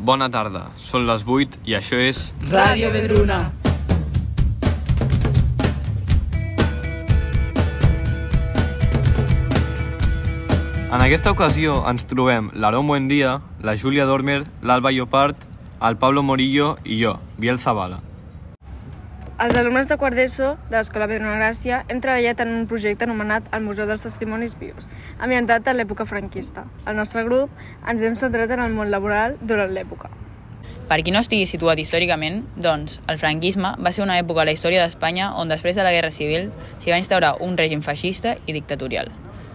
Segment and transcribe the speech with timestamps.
[0.00, 2.30] Bona tarda, són les 8 i això és...
[2.48, 3.36] Ràdio Vedruna.
[10.88, 15.44] En aquesta ocasió ens trobem l'Aaron Buendia, la Júlia Dormer, l'Alba Llopart,
[15.84, 18.00] el Pablo Morillo i jo, Biel Zavala.
[19.40, 23.46] Els alumnes de quart d'ESO de l'Escola Pedro Gràcia hem treballat en un projecte anomenat
[23.56, 24.84] el Museu dels Testimonis Vius,
[25.16, 26.66] ambientat en l'època franquista.
[26.84, 30.12] El nostre grup ens hem centrat en el món laboral durant l'època.
[30.90, 34.52] Per qui no estigui situat històricament, doncs, el franquisme va ser una època a la
[34.52, 38.52] història d'Espanya on després de la Guerra Civil s'hi va instaurar un règim feixista i
[38.52, 39.08] dictatorial.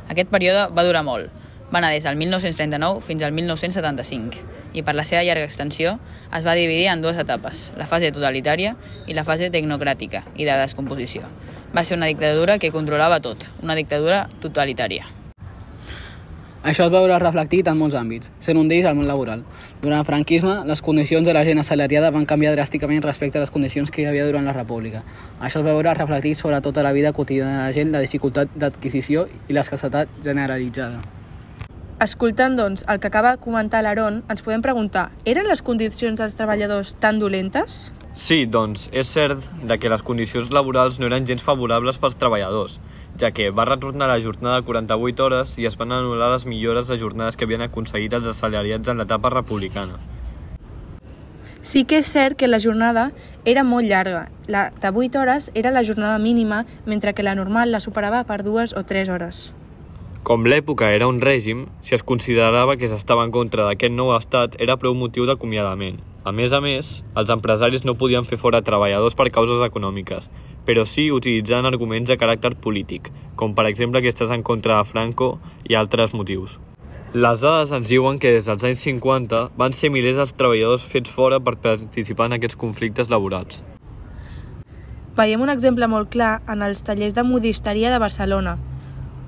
[0.09, 1.29] Aquest període va durar molt,
[1.75, 4.39] va anar des del 1939 fins al 1975
[4.79, 5.97] i per la seva llarga extensió
[6.31, 10.55] es va dividir en dues etapes, la fase totalitària i la fase tecnocràtica i de
[10.61, 11.27] descomposició.
[11.75, 15.03] Va ser una dictadura que controlava tot, una dictadura totalitària.
[16.65, 19.43] Això es veurà reflectit en molts àmbits, sent un d'ells el món laboral.
[19.83, 23.51] Durant el franquisme, les condicions de la gent assalariada van canviar dràsticament respecte a les
[23.53, 25.03] condicions que hi havia durant la República.
[25.37, 29.27] Això es veurà reflectit sobre tota la vida quotidiana de la gent, la dificultat d'adquisició
[29.45, 31.03] i l'escassetat generalitzada.
[31.97, 36.35] Escoltant, doncs, el que acaba de comentar l'Aaron, ens podem preguntar, eren les condicions dels
[36.35, 37.85] treballadors tan dolentes?
[38.19, 42.81] Sí, doncs, és cert de que les condicions laborals no eren gens favorables pels treballadors,
[43.15, 46.91] ja que va retornar la jornada de 48 hores i es van anul·lar les millores
[46.91, 49.95] de jornades que havien aconseguit els assalariats en l'etapa republicana.
[51.63, 53.13] Sí que és cert que la jornada
[53.45, 54.27] era molt llarga.
[54.51, 58.43] La de 8 hores era la jornada mínima, mentre que la normal la superava per
[58.43, 59.53] 2 o 3 hores.
[60.25, 64.55] Com l'època era un règim, si es considerava que s'estava en contra d'aquest nou estat
[64.65, 65.99] era prou motiu d'acomiadament.
[66.25, 70.25] A més a més, els empresaris no podien fer fora treballadors per causes econòmiques,
[70.65, 74.89] però sí utilitzant arguments de caràcter polític, com per exemple que estàs en contra de
[74.89, 75.29] Franco
[75.69, 76.57] i altres motius.
[77.13, 81.13] Les dades ens diuen que des dels anys 50 van ser milers els treballadors fets
[81.13, 83.61] fora per participar en aquests conflictes laborals.
[85.13, 88.57] Veiem un exemple molt clar en els tallers de modisteria de Barcelona,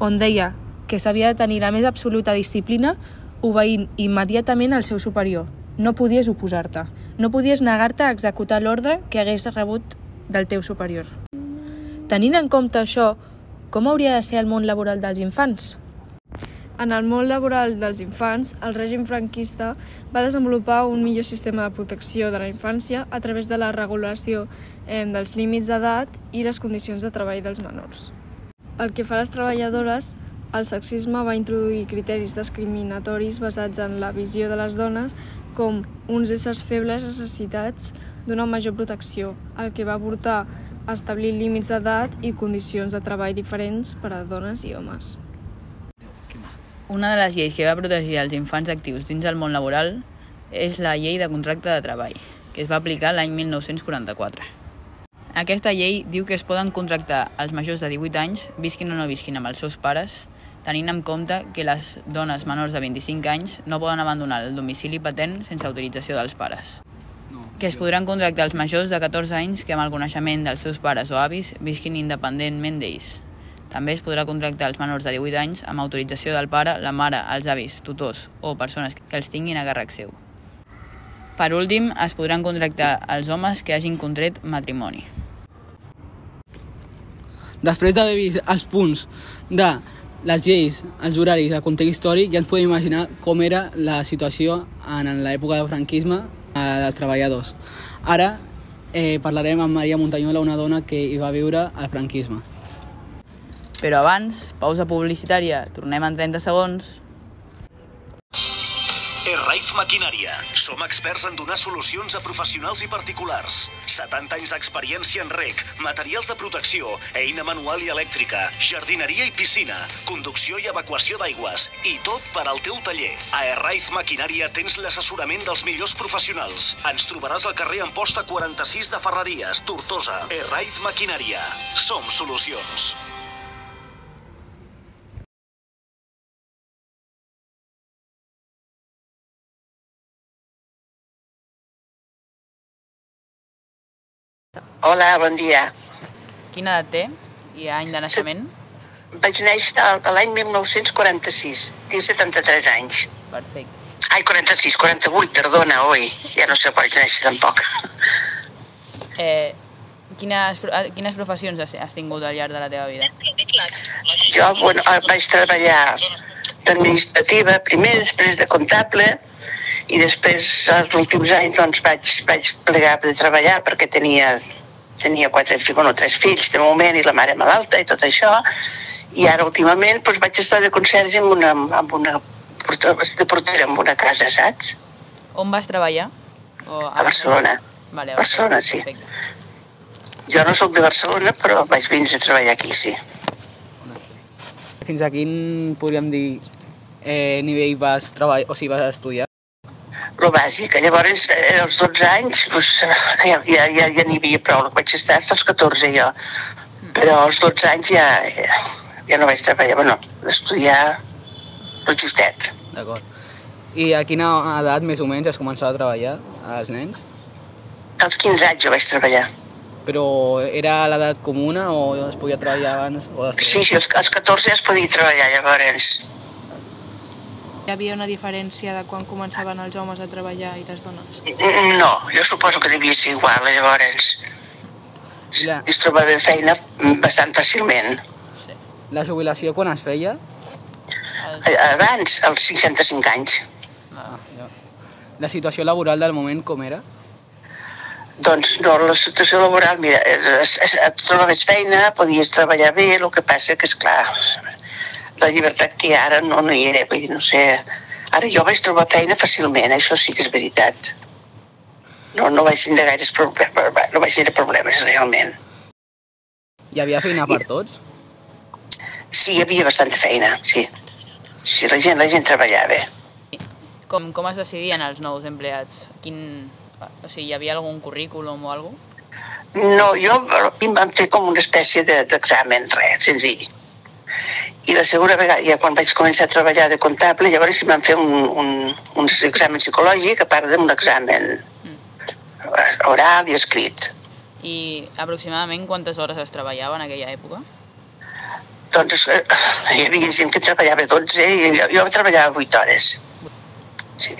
[0.01, 0.55] on deia
[0.87, 2.95] que s'havia de tenir la més absoluta disciplina
[3.41, 5.45] obeint immediatament al seu superior.
[5.77, 6.87] No podies oposar-te.
[7.17, 9.97] No podies negar-te a executar l'ordre que hagués rebut
[10.29, 11.05] del teu superior.
[12.07, 13.15] Tenint en compte això,
[13.69, 15.75] com hauria de ser el món laboral dels infants?
[16.79, 19.71] En el món laboral dels infants, el règim franquista
[20.13, 24.45] va desenvolupar un millor sistema de protecció de la infància a través de la regulació
[24.85, 28.11] eh, dels límits d'edat i les condicions de treball dels menors.
[28.77, 30.13] El que fa les treballadores,
[30.55, 35.15] el sexisme va introduir criteris discriminatoris basats en la visió de les dones
[35.57, 37.91] com uns éssers febles necessitats
[38.27, 40.45] d'una major protecció, el que va portar
[40.87, 45.17] a establir límits d'edat i condicions de treball diferents per a dones i homes.
[46.87, 49.97] Una de les lleis que va protegir els infants actius dins el món laboral
[50.55, 52.15] és la llei de contracte de treball,
[52.53, 54.47] que es va aplicar l'any 1944.
[55.37, 59.09] Aquesta llei diu que es poden contractar els majors de 18 anys, visquin o no
[59.11, 60.23] visquin amb els seus pares,
[60.67, 64.99] tenint en compte que les dones menors de 25 anys no poden abandonar el domicili
[64.99, 66.81] patent sense autorització dels pares.
[67.57, 70.81] Que es podran contractar els majors de 14 anys que amb el coneixement dels seus
[70.83, 73.21] pares o avis visquin independentment d'ells.
[73.71, 77.23] També es podrà contractar els menors de 18 anys amb autorització del pare, la mare,
[77.35, 80.11] els avis, tutors o persones que els tinguin a càrrec seu.
[81.39, 85.05] Per últim, es podran contractar els homes que hagin contret matrimoni.
[87.63, 89.07] Després d'haver vist els punts
[89.49, 89.69] de
[90.25, 94.63] les lleis, els horaris, el context històric, ja ens podem imaginar com era la situació
[94.89, 97.53] en l'època del franquisme eh, dels treballadors.
[98.05, 98.37] Ara
[98.93, 102.41] eh, parlarem amb Maria Montanyola, una dona que hi va viure al franquisme.
[103.77, 106.95] Però abans, pausa publicitària, tornem en 30 segons.
[109.57, 110.33] Erraiz Maquinària.
[110.53, 113.71] Som experts en donar solucions a professionals i particulars.
[113.89, 119.79] 70 anys d'experiència en rec, materials de protecció, eina manual i elèctrica, jardineria i piscina,
[120.05, 123.15] conducció i evacuació d'aigües, i tot per al teu taller.
[123.33, 126.75] A Erraiz Maquinària tens l'assessorament dels millors professionals.
[126.93, 130.27] Ens trobaràs al carrer Amposta 46 de Ferreries, Tortosa.
[130.43, 131.41] Erraiz Maquinària.
[131.73, 132.91] Som solucions.
[144.81, 145.71] Hola, bon dia.
[146.53, 146.99] Quina edat té
[147.57, 148.43] i any de naixement?
[149.23, 151.63] Vaig néixer l'any 1946.
[151.89, 153.07] Tinc 73 anys.
[153.31, 153.73] Perfecte.
[154.13, 156.11] Ai, 46, 48, perdona, oi.
[156.35, 157.63] Ja no sé quan vaig néixer tampoc.
[159.17, 159.55] Eh,
[160.21, 163.09] quines, eh, quines professions has, has tingut al llarg de la teva vida?
[164.29, 165.97] Jo bueno, eh, vaig treballar
[166.67, 169.09] d'administrativa primer, després de comptable,
[169.87, 174.33] I després, els últims anys, doncs, vaig, vaig plegar de treballar perquè tenia,
[175.01, 178.31] tenia quatre fills, bueno, tres fills de moment i la mare malalta i tot això.
[179.17, 182.19] I ara, últimament, doncs, vaig estar de conserge en una, en una
[182.65, 184.75] porta- de portera en una casa, saps?
[185.35, 186.09] On vas treballar?
[186.67, 187.61] O A Barcelona.
[187.91, 188.81] Vale, a Barcelona, sí.
[188.81, 189.05] Perfecte.
[190.33, 192.91] Jo no sóc de Barcelona, però vaig vindre a treballar aquí, sí.
[194.87, 196.41] Fins a quin, podríem dir,
[197.03, 199.26] eh, nivell vas treballar, o sigui, vas estudiar?
[200.17, 200.73] Lo bàsic.
[200.81, 202.71] Llavors, eh, als 12 anys, doncs,
[203.25, 204.69] ja, ja, ja, ja n'hi havia prou.
[204.73, 206.07] Vaig estar fins als 14 jo.
[206.97, 208.61] Però als 12 anys ja, ja,
[209.09, 210.79] ja no vaig treballar, bueno, d'estudiar
[211.87, 212.49] el justet.
[212.73, 213.05] D'acord.
[213.77, 214.27] I a quina
[214.57, 216.17] edat més o menys es començava a treballar
[216.57, 217.03] als nens?
[218.01, 219.27] Als 15 anys jo vaig treballar.
[219.87, 220.05] Però
[220.41, 223.53] era a l'edat comuna o es podia treballar abans o després?
[223.53, 225.91] Sí, sí, als, als 14 ja es podia treballar, llavors.
[227.67, 231.17] Hi havia una diferència de quan començaven els homes a treballar i les dones.
[231.75, 234.05] No, jo suposo que devia ser igual, llavors.
[235.35, 235.57] Ja.
[235.67, 236.53] Es trobava feina
[237.03, 237.99] bastant fàcilment.
[238.95, 240.13] La jubilació quan es feia?
[241.65, 243.35] Abans, als 65 anys.
[243.91, 244.47] Ah, ja.
[245.19, 246.79] La situació laboral del moment com era?
[248.23, 253.59] Doncs no, la situació laboral, mira, et trobaves feina, podies treballar bé, el que passa
[253.59, 254.07] que, és clar,
[255.21, 257.43] la llibertat que hi ha ara no, no hi era, vull dir, no sé...
[258.17, 260.93] Ara jo vaig trobar feina fàcilment, això sí que és veritat.
[262.15, 263.51] No, no vaig tindre gaires problemes,
[263.93, 265.33] no vaig tindre problemes realment.
[266.71, 267.81] Hi havia feina per tots?
[269.11, 270.63] Sí, hi havia bastanta feina, sí.
[271.43, 272.79] Sí, la gent, la gent treballava.
[273.87, 275.85] com, com es decidien els nous empleats?
[276.03, 276.17] Quin,
[276.81, 278.85] o sigui, hi havia algun currículum o alguna
[279.53, 280.17] No, jo
[280.61, 283.47] em van fer com una espècie de- d'examen, res, senzill.
[284.67, 287.83] I la segona vegada, ja quan vaig començar a treballar de comptable, llavors em van
[287.85, 288.49] fer un, un,
[288.99, 291.37] un examen psicològic, a part d'un examen
[292.87, 293.91] oral i escrit.
[294.43, 297.41] I aproximadament quantes hores es treballava en aquella època?
[298.75, 299.21] Doncs eh,
[299.73, 302.89] hi havia gent que treballava 12 i jo, jo treballava 8 hores.
[303.97, 304.13] Sí.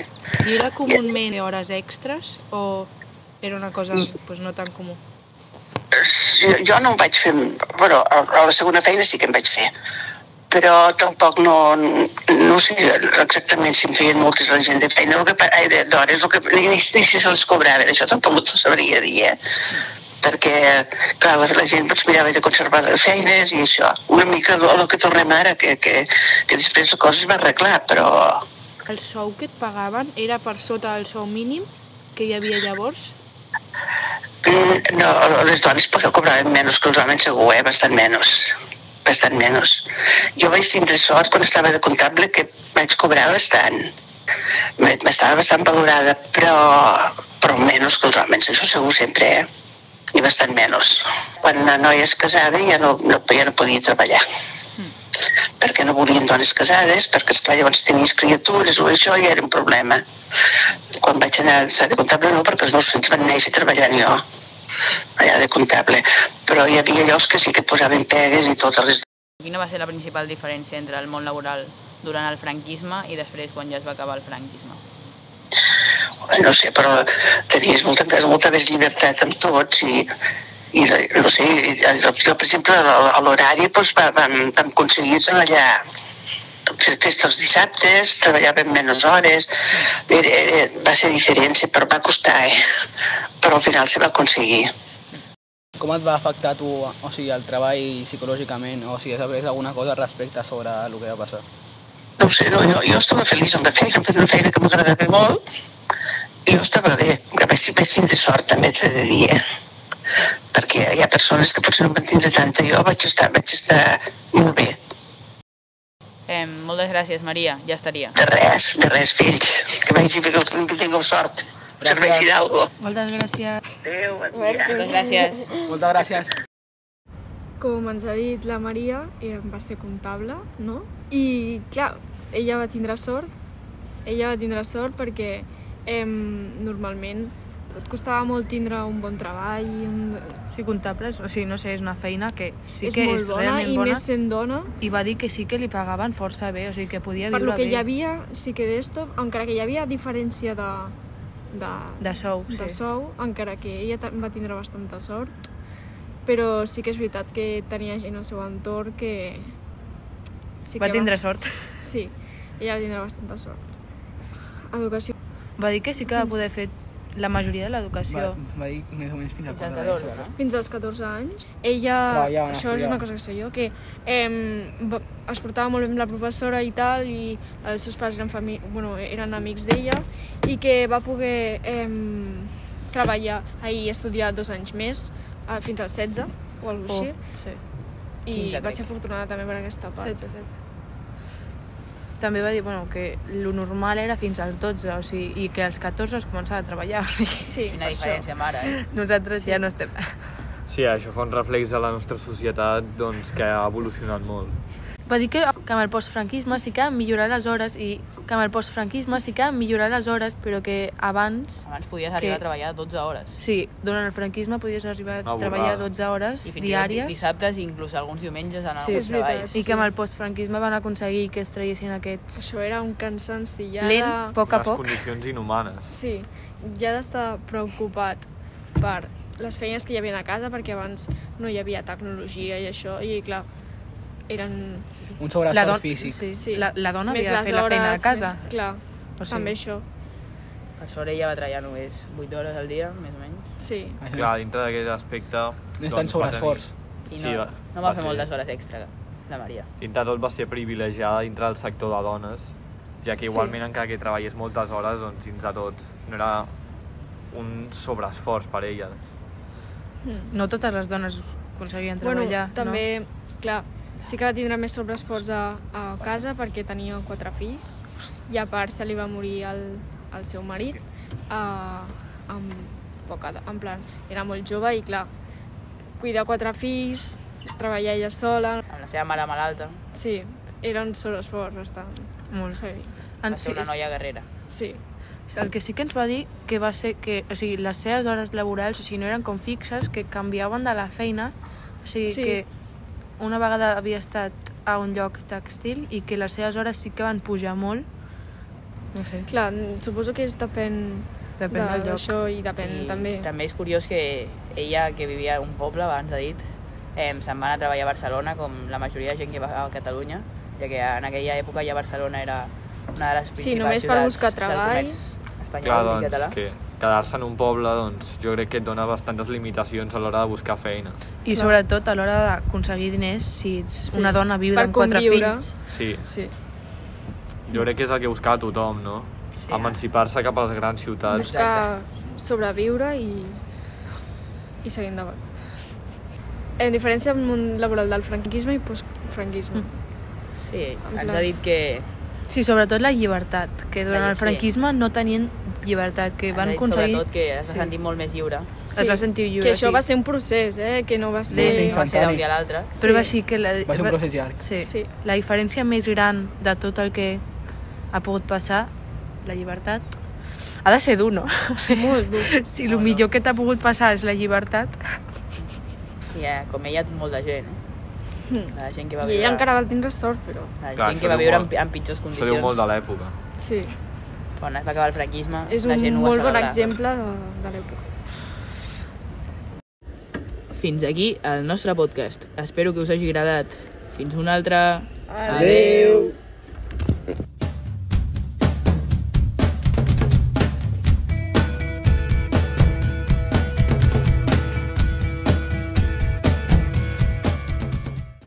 [0.48, 2.88] I era comúment hores extres o
[3.42, 3.94] era una cosa
[4.26, 4.96] pues, no tan comú?
[6.68, 7.34] Jo, no em vaig fer...
[7.78, 9.70] Bueno, a, a la segona feina sí que em vaig fer.
[10.52, 12.76] Però tampoc no, no sé
[13.20, 15.36] exactament si em feien moltes la gent de feina, el que,
[15.74, 19.36] de- d'hores, que, ni, ni si se les cobraven, això tampoc t'ho sabria dir, eh?
[20.24, 20.54] perquè,
[21.22, 23.92] clar, la, la gent doncs, mirava de conservar les feines i això.
[24.12, 26.08] Una mica el, que tornem ara, que, que,
[26.48, 28.08] que després la cosa es va arreglar, però
[28.88, 31.64] El sou que et pagaven era per sota el sou mínim
[32.16, 33.12] que hi havia llavors?
[34.48, 35.12] Mm, No,
[35.48, 37.62] les dones perquè cobraven menys que els homes segur, eh?
[37.68, 38.34] bastant menys.
[39.08, 39.74] Bastant menys.
[40.40, 43.82] Jo vaig tindre sort quan estava de comptable que vaig cobrar bastant.
[44.80, 46.56] M'estava bastant valorada, però,
[47.44, 49.48] però menys que els homes, això segur sempre, eh?
[50.16, 50.98] I bastant menys.
[51.44, 54.24] Quan la noia es casava ja no, no, ja no podia treballar
[55.58, 59.50] perquè no volien dones casades, perquè esclar, llavors tenies criatures o això i era un
[59.50, 59.98] problema.
[61.02, 64.12] Quan vaig anar a de comptable no, perquè els meus fills van néixer treballant jo,
[65.18, 66.04] allà de comptable.
[66.46, 69.04] Però hi havia llocs que sí que posaven pegues i totes les...
[69.44, 71.66] Quina va ser la principal diferència entre el món laboral
[72.04, 74.74] durant el franquisme i després quan ja es va acabar el franquisme?
[76.44, 77.04] No sé, però
[77.52, 80.02] tenies molta, molta més llibertat amb tots i,
[80.76, 80.84] i
[81.16, 81.46] no sé,
[81.80, 85.70] jo, per exemple, a l'horari doncs, va- vam, vam aconseguir treballar
[86.84, 89.48] fer festa els dissabtes, treballàvem menys hores,
[90.10, 92.60] va ser diferent, però va costar, eh?
[93.40, 94.66] però al final se va aconseguir.
[95.78, 99.74] Com et va afectar tu, o sigui, el treball psicològicament, o si has après alguna
[99.76, 101.42] cosa respecte sobre el que va passar?
[102.18, 104.64] No ho sé, no, jo, jo estava feliç amb la feina, fent una feina que
[104.64, 105.52] m'agradava molt,
[106.48, 109.44] i jo estava bé, que vaig, vaig tindre sort també, t'he de dir, eh?
[110.56, 113.82] perquè hi ha persones que potser no van tindre tanta, jo vaig estar, vaig estar
[114.34, 114.72] molt bé,
[116.28, 118.10] Eh, moltes gràcies, Maria, ja estaria.
[118.12, 121.46] de res, de res, fills, que vagi bé, que tingueu sort.
[121.88, 122.66] Serveixi d'algú.
[122.84, 123.72] Moltes gràcies.
[123.82, 124.68] Adéu, bon dia.
[124.68, 125.48] Moltes gràcies.
[125.70, 126.36] Moltes gràcies.
[127.64, 130.84] Com ens ha dit la Maria, eh, va ser comptable, no?
[131.10, 131.96] I, clar,
[132.32, 133.32] ella va tindre sort,
[134.06, 135.32] ella va tindre sort perquè
[135.88, 137.26] eh, normalment
[137.78, 140.18] et costava molt tindre un bon treball, un...
[140.56, 143.28] Sí, comptables, o sigui, no sé, és una feina que sí és que molt és
[143.30, 143.90] bona realment i bona.
[143.92, 144.64] més sent dona.
[144.82, 147.38] I va dir que sí que li pagaven força bé, o sigui, que podia Per
[147.42, 147.74] viure lo que bé.
[147.74, 150.70] hi havia, sí que d'esto, encara que hi havia diferència de,
[151.54, 151.70] de,
[152.04, 152.58] De sou, sí.
[152.58, 155.50] de sou, encara que ella va tindre bastanta sort,
[156.28, 159.40] però sí que és veritat que tenia gent al seu entorn que...
[160.68, 161.46] Sí Va que tindre sort.
[161.80, 162.10] Sí,
[162.60, 163.78] ella va tindre bastanta sort.
[164.76, 165.16] Educació.
[165.58, 166.68] va dir que sí que va poder fer
[167.18, 168.36] la majoria de Va, l'educació.
[168.60, 170.16] va dir més o menys fins a quart de 14, l'ESO.
[170.18, 170.36] no?
[170.38, 171.48] Fins als 14 anys.
[171.64, 173.72] Ella, Treballaven, això és una cosa que sé jo, que
[174.06, 174.30] eh,
[174.92, 175.00] va,
[175.32, 178.60] es portava molt bé amb la professora i tal, i els seus pares eren, fami
[178.74, 179.98] bueno, eren amics d'ella,
[180.48, 181.88] i que va poder eh,
[182.94, 185.08] treballar i estudiar dos anys més,
[185.50, 186.26] eh, fins als 16
[186.64, 187.50] o alguna Oh, cosa Sí.
[187.50, 187.58] així,
[188.28, 190.08] i 15, va ser afortunada també per aquesta part.
[190.08, 190.67] 16, 16.
[192.20, 195.62] També va dir bueno, que lo normal era fins als 12, o sigui, i que
[195.64, 197.04] als 14 es començava a treballar.
[197.08, 198.08] O sigui, Sí, Quina això.
[198.08, 198.86] diferència amb ara, eh?
[198.98, 199.52] nosaltres sí.
[199.52, 199.90] ja no estem...
[200.78, 204.50] Sí, això fa un reflex de la nostra societat doncs, que ha evolucionat molt.
[205.10, 207.96] Va dir que, que amb el postfranquisme sí que han millorat les hores i
[208.28, 212.12] que amb el postfranquisme sí que han millorat les hores, però que abans, Abans podies
[212.12, 213.30] arribar Que- a treballar 12 hores.
[213.30, 215.90] sí, durant el franquisme podies arribar a Una treballar borrada.
[215.90, 219.30] 12 hores I fins i diàries dissabtes i inclús alguns diumenges en Sí, alguns veritat.
[219.32, 219.56] treballs.
[219.56, 222.38] i que amb el postfranquisme van aconseguir que es traguessin aquests...
[222.40, 224.34] Això era un cansanci ja Lent, de...
[224.34, 224.78] poc a Les poc.
[224.78, 225.76] condicions inhumanes.
[225.86, 226.22] Sí,
[226.80, 228.18] ja d'estar preocupat
[228.82, 229.08] per
[229.40, 231.08] les feines que hi havia a casa, perquè abans
[231.40, 233.44] no hi havia tecnologia i això, i clar,
[234.30, 234.84] eren
[235.20, 236.14] Un sobreesforç La don- físic.
[236.14, 236.56] Sí, Sí.
[236.58, 238.34] La, la dona més havia de fer la feina de casa.
[238.44, 239.80] Més, clar, O sigui- també això.
[240.80, 243.36] Per sort ella va treballar només 8 hores al dia, més o menys.
[243.58, 245.38] Sí, Clar, dintre d'aquest aspecte...
[245.82, 246.68] En doncs, sobreesforç.
[247.10, 248.86] I Sí, no, va- no va va fer moltes hores extra,
[249.30, 249.64] la Maria.
[249.80, 252.40] Dintre tot va ser privilegiada dintre del sector de dones,
[253.06, 253.32] ja que Sí.
[253.32, 255.74] igualment encara que treballés moltes hores, doncs dins de tot
[256.10, 256.46] no era
[257.36, 258.90] un sobreesforç per ella.
[260.34, 261.22] No totes les dones
[261.56, 263.06] aconseguien bueno, treballar, també,
[263.42, 263.64] clar,
[264.04, 267.82] sí que va tindre més sobreesforç a, a casa perquè tenia quatre fills
[268.32, 269.64] i a part se li va morir el,
[270.16, 270.78] el seu marit
[271.32, 271.84] uh,
[272.32, 272.52] amb
[273.08, 275.06] poca, edat, en plan, era molt jove i clar,
[276.02, 277.18] cuidar quatre fills,
[277.58, 280.20] treballar ella sola, Amb la seva mare malalta, sí,
[280.62, 282.02] era un sobreesforç bastant?
[282.34, 282.60] Molt.
[282.62, 282.84] heavy.
[283.24, 284.22] En, va ser una noia guerrera.
[284.52, 284.74] Sí,
[285.36, 288.06] El que sí que ens va dir que va ser que, o sigui, les seves
[288.08, 291.32] hores laborals, o sigui, no eren com fixes, que canviaven de la feina,
[291.84, 292.24] o sigui, Sí.
[292.24, 292.46] que
[293.20, 294.32] una vegada havia estat
[294.66, 297.86] a un lloc textil i que les seves hores sí que van pujar molt.
[298.96, 300.78] No sé, clar, suposo que és depèn,
[301.40, 301.88] depèn de- del lloc.
[301.96, 303.20] d'això i depèn I també.
[303.24, 306.36] també és curiós que ella, que vivia a un poble, abans ha dit,
[306.96, 309.66] eh, se'n va anar a treballar a Barcelona, com la majoria de gent que va
[309.66, 310.22] a Catalunya,
[310.60, 312.46] ja que en aquella època ja Barcelona era
[312.96, 314.58] una de les principals Sí, només per buscar del treball.
[314.58, 314.98] comerç
[315.44, 316.30] espanyol Clar, i doncs, català.
[316.32, 320.22] que quedar-se en un poble, doncs, jo crec que et dona bastantes limitacions a l'hora
[320.22, 320.92] de buscar feina.
[321.26, 324.00] I sobretot a l'hora d'aconseguir diners, si ets Sí.
[324.00, 325.32] una dona viuda Per amb quatre conviure.
[325.34, 325.56] fills...
[325.78, 326.28] Sí, Sí,
[327.54, 329.02] jo crec que és el que buscava tothom, no?
[329.46, 329.54] Sí.
[329.54, 331.18] Emancipar-se cap a les grans ciutats.
[331.20, 331.80] buscar
[332.18, 333.26] sobreviure i,
[334.66, 335.16] i seguir endavant.
[336.60, 339.62] En diferència amb el món laboral del franquisme i postfranquisme.
[340.52, 341.82] Sí, En ens ha dit que
[342.28, 344.20] Sí, sobretot la llibertat, que durant La- el sí.
[344.20, 345.30] franquisme no tenien
[345.66, 346.92] llibertat, que van aconseguir...
[346.96, 347.60] sobretot que es va Sí.
[347.60, 348.40] sentir molt més lliure.
[348.68, 349.74] Es va sentir lliure, Que això sí.
[349.74, 350.84] va ser un procés, eh?
[350.86, 351.54] Que no va Sí, ser...
[351.54, 352.60] sí, no va ser d'un dia a l'altre.
[352.82, 352.94] Però Sí.
[352.94, 354.36] va ser que la, Va ser un procés llarg.
[354.40, 354.64] Sí.
[354.64, 354.86] Sí.
[355.06, 357.20] La diferència més gran de tot el que
[357.92, 358.68] ha pogut passar,
[359.26, 359.82] la llibertat,
[360.64, 361.26] ha de ser dur, no?
[361.78, 362.22] Molt dur.
[362.46, 364.68] Si el millor que t'ha pogut passar és la llibertat,
[366.20, 367.57] I eh, com ella, molta gent, eh?
[368.32, 369.20] La gent que va I viure...
[369.22, 370.42] ella encara va tindre sort, però...
[370.62, 371.54] La Clar, gent això que va viure molt.
[371.54, 372.32] en, en pitjors Això condicions.
[372.32, 373.12] diu molt de l'època.
[373.38, 373.62] Sí,
[374.40, 376.92] Quan es va acabar el franquisme, és la un gent ho va molt bon exemple
[377.00, 377.06] de,
[377.46, 377.84] de l'època.
[380.62, 382.26] Fins aquí el nostre podcast.
[382.38, 383.48] Espero que us hagi agradat.
[383.98, 384.62] Fins una altra.
[385.08, 385.38] Adéu.
[385.38, 386.12] Adéu.